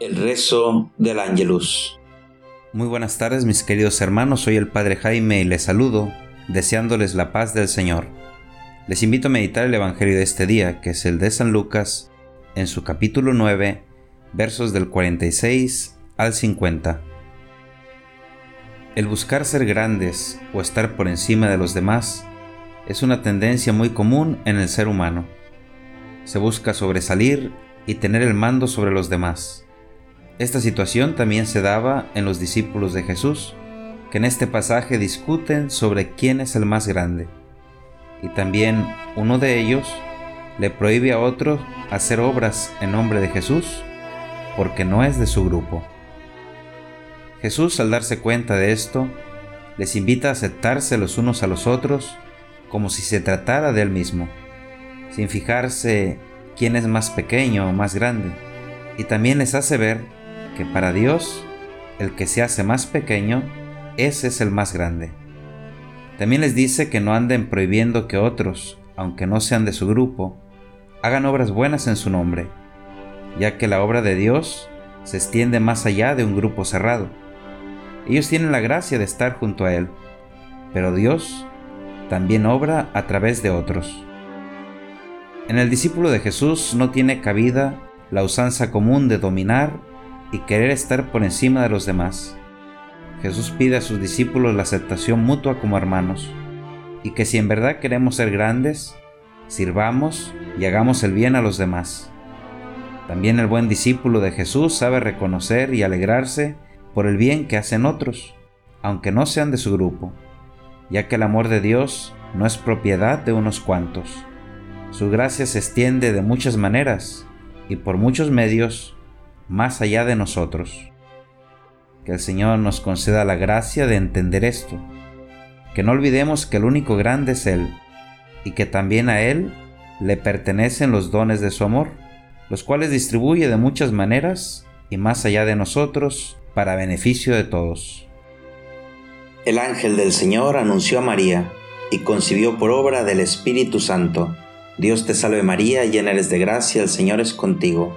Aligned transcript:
El 0.00 0.14
rezo 0.14 0.92
del 0.96 1.18
Ángelus. 1.18 1.98
Muy 2.72 2.86
buenas 2.86 3.18
tardes 3.18 3.44
mis 3.44 3.64
queridos 3.64 4.00
hermanos, 4.00 4.42
soy 4.42 4.54
el 4.54 4.68
Padre 4.68 4.94
Jaime 4.94 5.40
y 5.40 5.44
les 5.44 5.62
saludo, 5.62 6.12
deseándoles 6.46 7.16
la 7.16 7.32
paz 7.32 7.52
del 7.52 7.66
Señor. 7.66 8.06
Les 8.86 9.02
invito 9.02 9.26
a 9.26 9.30
meditar 9.32 9.66
el 9.66 9.74
Evangelio 9.74 10.14
de 10.14 10.22
este 10.22 10.46
día, 10.46 10.80
que 10.80 10.90
es 10.90 11.04
el 11.04 11.18
de 11.18 11.32
San 11.32 11.50
Lucas, 11.50 12.12
en 12.54 12.68
su 12.68 12.84
capítulo 12.84 13.34
9, 13.34 13.82
versos 14.34 14.72
del 14.72 14.88
46 14.88 15.98
al 16.16 16.32
50. 16.32 17.00
El 18.94 19.08
buscar 19.08 19.44
ser 19.44 19.66
grandes 19.66 20.38
o 20.54 20.60
estar 20.60 20.94
por 20.94 21.08
encima 21.08 21.48
de 21.48 21.58
los 21.58 21.74
demás 21.74 22.24
es 22.86 23.02
una 23.02 23.22
tendencia 23.22 23.72
muy 23.72 23.88
común 23.88 24.38
en 24.44 24.58
el 24.58 24.68
ser 24.68 24.86
humano. 24.86 25.26
Se 26.22 26.38
busca 26.38 26.72
sobresalir 26.72 27.50
y 27.84 27.96
tener 27.96 28.22
el 28.22 28.34
mando 28.34 28.68
sobre 28.68 28.92
los 28.92 29.08
demás. 29.08 29.64
Esta 30.38 30.60
situación 30.60 31.16
también 31.16 31.46
se 31.46 31.62
daba 31.62 32.10
en 32.14 32.24
los 32.24 32.38
discípulos 32.38 32.92
de 32.92 33.02
Jesús, 33.02 33.54
que 34.12 34.18
en 34.18 34.24
este 34.24 34.46
pasaje 34.46 34.96
discuten 34.96 35.68
sobre 35.68 36.12
quién 36.12 36.40
es 36.40 36.54
el 36.54 36.64
más 36.64 36.86
grande. 36.86 37.26
Y 38.22 38.28
también 38.28 38.86
uno 39.16 39.38
de 39.38 39.58
ellos 39.58 39.92
le 40.58 40.70
prohíbe 40.70 41.12
a 41.12 41.18
otro 41.18 41.58
hacer 41.90 42.20
obras 42.20 42.72
en 42.80 42.92
nombre 42.92 43.20
de 43.20 43.28
Jesús 43.28 43.82
porque 44.56 44.84
no 44.84 45.04
es 45.04 45.18
de 45.18 45.26
su 45.26 45.44
grupo. 45.44 45.82
Jesús 47.42 47.78
al 47.80 47.90
darse 47.90 48.18
cuenta 48.18 48.56
de 48.56 48.72
esto, 48.72 49.08
les 49.76 49.96
invita 49.96 50.28
a 50.28 50.32
aceptarse 50.32 50.98
los 50.98 51.18
unos 51.18 51.42
a 51.42 51.46
los 51.48 51.66
otros 51.66 52.16
como 52.68 52.90
si 52.90 53.02
se 53.02 53.20
tratara 53.20 53.72
de 53.72 53.82
él 53.82 53.90
mismo, 53.90 54.28
sin 55.10 55.28
fijarse 55.28 56.18
quién 56.56 56.76
es 56.76 56.86
más 56.86 57.10
pequeño 57.10 57.68
o 57.68 57.72
más 57.72 57.94
grande, 57.94 58.32
y 58.98 59.04
también 59.04 59.38
les 59.38 59.54
hace 59.54 59.76
ver 59.76 60.17
que 60.58 60.66
para 60.66 60.92
Dios 60.92 61.44
el 62.00 62.16
que 62.16 62.26
se 62.26 62.42
hace 62.42 62.64
más 62.64 62.84
pequeño, 62.84 63.44
ese 63.96 64.26
es 64.26 64.40
el 64.40 64.50
más 64.50 64.74
grande. 64.74 65.12
También 66.18 66.40
les 66.40 66.56
dice 66.56 66.90
que 66.90 67.00
no 67.00 67.14
anden 67.14 67.48
prohibiendo 67.48 68.08
que 68.08 68.18
otros, 68.18 68.76
aunque 68.96 69.28
no 69.28 69.40
sean 69.40 69.64
de 69.64 69.72
su 69.72 69.86
grupo, 69.86 70.36
hagan 71.00 71.26
obras 71.26 71.52
buenas 71.52 71.86
en 71.86 71.94
su 71.94 72.10
nombre, 72.10 72.48
ya 73.38 73.56
que 73.56 73.68
la 73.68 73.80
obra 73.84 74.02
de 74.02 74.16
Dios 74.16 74.68
se 75.04 75.16
extiende 75.16 75.60
más 75.60 75.86
allá 75.86 76.16
de 76.16 76.24
un 76.24 76.34
grupo 76.34 76.64
cerrado. 76.64 77.08
Ellos 78.08 78.28
tienen 78.28 78.50
la 78.50 78.58
gracia 78.58 78.98
de 78.98 79.04
estar 79.04 79.34
junto 79.34 79.64
a 79.64 79.72
Él, 79.74 79.88
pero 80.74 80.92
Dios 80.92 81.46
también 82.10 82.46
obra 82.46 82.90
a 82.94 83.06
través 83.06 83.44
de 83.44 83.50
otros. 83.50 84.04
En 85.46 85.56
el 85.56 85.70
discípulo 85.70 86.10
de 86.10 86.18
Jesús 86.18 86.74
no 86.74 86.90
tiene 86.90 87.20
cabida 87.20 87.80
la 88.10 88.24
usanza 88.24 88.72
común 88.72 89.06
de 89.06 89.18
dominar 89.18 89.87
y 90.32 90.38
querer 90.40 90.70
estar 90.70 91.10
por 91.10 91.24
encima 91.24 91.62
de 91.62 91.68
los 91.68 91.86
demás. 91.86 92.36
Jesús 93.22 93.50
pide 93.50 93.76
a 93.76 93.80
sus 93.80 94.00
discípulos 94.00 94.54
la 94.54 94.62
aceptación 94.62 95.24
mutua 95.24 95.60
como 95.60 95.76
hermanos 95.76 96.30
y 97.02 97.12
que 97.12 97.24
si 97.24 97.38
en 97.38 97.48
verdad 97.48 97.80
queremos 97.80 98.16
ser 98.16 98.30
grandes, 98.30 98.96
sirvamos 99.46 100.32
y 100.58 100.64
hagamos 100.66 101.02
el 101.02 101.12
bien 101.12 101.36
a 101.36 101.42
los 101.42 101.58
demás. 101.58 102.10
También 103.06 103.38
el 103.38 103.46
buen 103.46 103.68
discípulo 103.68 104.20
de 104.20 104.32
Jesús 104.32 104.74
sabe 104.74 105.00
reconocer 105.00 105.72
y 105.72 105.82
alegrarse 105.82 106.56
por 106.94 107.06
el 107.06 107.16
bien 107.16 107.48
que 107.48 107.56
hacen 107.56 107.86
otros, 107.86 108.34
aunque 108.82 109.12
no 109.12 109.24
sean 109.24 109.50
de 109.50 109.56
su 109.56 109.72
grupo, 109.72 110.12
ya 110.90 111.08
que 111.08 111.16
el 111.16 111.22
amor 111.22 111.48
de 111.48 111.60
Dios 111.60 112.14
no 112.34 112.44
es 112.44 112.58
propiedad 112.58 113.18
de 113.18 113.32
unos 113.32 113.60
cuantos. 113.60 114.24
Su 114.90 115.10
gracia 115.10 115.46
se 115.46 115.58
extiende 115.58 116.12
de 116.12 116.22
muchas 116.22 116.56
maneras 116.56 117.26
y 117.68 117.76
por 117.76 117.96
muchos 117.96 118.30
medios 118.30 118.97
más 119.48 119.80
allá 119.80 120.04
de 120.04 120.14
nosotros. 120.14 120.92
Que 122.04 122.12
el 122.12 122.20
Señor 122.20 122.58
nos 122.58 122.80
conceda 122.80 123.24
la 123.24 123.36
gracia 123.36 123.86
de 123.86 123.96
entender 123.96 124.44
esto, 124.44 124.80
que 125.74 125.82
no 125.82 125.92
olvidemos 125.92 126.46
que 126.46 126.58
el 126.58 126.64
único 126.64 126.96
grande 126.96 127.32
es 127.32 127.46
Él, 127.46 127.74
y 128.44 128.52
que 128.52 128.66
también 128.66 129.08
a 129.08 129.20
Él 129.22 129.52
le 130.00 130.16
pertenecen 130.16 130.90
los 130.90 131.10
dones 131.10 131.40
de 131.40 131.50
su 131.50 131.64
amor, 131.64 131.88
los 132.50 132.62
cuales 132.62 132.90
distribuye 132.90 133.48
de 133.48 133.56
muchas 133.56 133.92
maneras 133.92 134.66
y 134.90 134.96
más 134.96 135.24
allá 135.24 135.44
de 135.44 135.56
nosotros 135.56 136.36
para 136.54 136.76
beneficio 136.76 137.34
de 137.34 137.44
todos. 137.44 138.06
El 139.44 139.58
ángel 139.58 139.96
del 139.96 140.12
Señor 140.12 140.56
anunció 140.56 140.98
a 140.98 141.02
María 141.02 141.50
y 141.90 141.98
concibió 141.98 142.58
por 142.58 142.70
obra 142.70 143.04
del 143.04 143.20
Espíritu 143.20 143.80
Santo. 143.80 144.36
Dios 144.78 145.06
te 145.06 145.14
salve 145.14 145.42
María, 145.42 145.84
llena 145.84 146.12
de 146.12 146.38
gracia, 146.38 146.82
el 146.82 146.88
Señor 146.88 147.20
es 147.20 147.32
contigo 147.32 147.96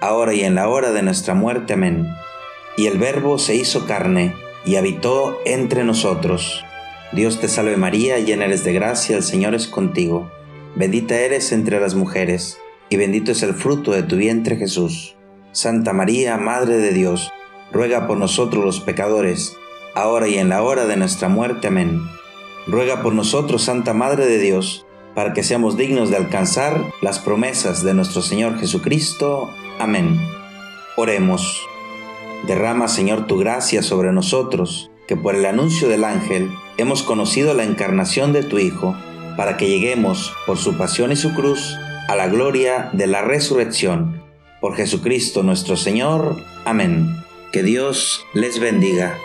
ahora 0.00 0.34
y 0.34 0.42
en 0.42 0.54
la 0.54 0.68
hora 0.68 0.92
de 0.92 1.02
nuestra 1.02 1.34
muerte. 1.34 1.74
Amén. 1.74 2.08
Y 2.76 2.86
el 2.86 2.98
Verbo 2.98 3.38
se 3.38 3.54
hizo 3.54 3.86
carne 3.86 4.34
y 4.64 4.76
habitó 4.76 5.38
entre 5.44 5.84
nosotros. 5.84 6.64
Dios 7.12 7.40
te 7.40 7.48
salve 7.48 7.76
María, 7.76 8.18
llena 8.18 8.46
eres 8.46 8.64
de 8.64 8.72
gracia, 8.72 9.16
el 9.16 9.22
Señor 9.22 9.54
es 9.54 9.68
contigo. 9.68 10.30
Bendita 10.74 11.14
eres 11.14 11.52
entre 11.52 11.78
las 11.78 11.94
mujeres, 11.94 12.58
y 12.88 12.96
bendito 12.96 13.30
es 13.30 13.42
el 13.44 13.54
fruto 13.54 13.92
de 13.92 14.02
tu 14.02 14.16
vientre 14.16 14.56
Jesús. 14.56 15.16
Santa 15.52 15.92
María, 15.92 16.36
Madre 16.36 16.78
de 16.78 16.92
Dios, 16.92 17.30
ruega 17.70 18.08
por 18.08 18.18
nosotros 18.18 18.64
los 18.64 18.80
pecadores, 18.80 19.56
ahora 19.94 20.26
y 20.26 20.38
en 20.38 20.48
la 20.48 20.62
hora 20.62 20.86
de 20.86 20.96
nuestra 20.96 21.28
muerte. 21.28 21.68
Amén. 21.68 22.00
Ruega 22.66 23.02
por 23.02 23.14
nosotros, 23.14 23.62
Santa 23.62 23.92
Madre 23.92 24.26
de 24.26 24.38
Dios, 24.38 24.84
para 25.14 25.32
que 25.32 25.44
seamos 25.44 25.76
dignos 25.76 26.10
de 26.10 26.16
alcanzar 26.16 26.90
las 27.02 27.20
promesas 27.20 27.84
de 27.84 27.94
nuestro 27.94 28.22
Señor 28.22 28.58
Jesucristo. 28.58 29.50
Amén. 29.78 30.20
Oremos. 30.96 31.60
Derrama, 32.46 32.88
Señor, 32.88 33.26
tu 33.26 33.38
gracia 33.38 33.82
sobre 33.82 34.12
nosotros, 34.12 34.90
que 35.08 35.16
por 35.16 35.34
el 35.34 35.46
anuncio 35.46 35.88
del 35.88 36.04
ángel 36.04 36.50
hemos 36.76 37.02
conocido 37.02 37.54
la 37.54 37.64
encarnación 37.64 38.32
de 38.32 38.42
tu 38.42 38.58
Hijo, 38.58 38.96
para 39.36 39.56
que 39.56 39.68
lleguemos, 39.68 40.32
por 40.46 40.58
su 40.58 40.76
pasión 40.76 41.10
y 41.10 41.16
su 41.16 41.34
cruz, 41.34 41.76
a 42.08 42.14
la 42.14 42.28
gloria 42.28 42.90
de 42.92 43.06
la 43.06 43.22
resurrección. 43.22 44.22
Por 44.60 44.76
Jesucristo 44.76 45.42
nuestro 45.42 45.76
Señor. 45.76 46.36
Amén. 46.64 47.24
Que 47.52 47.62
Dios 47.62 48.24
les 48.34 48.60
bendiga. 48.60 49.18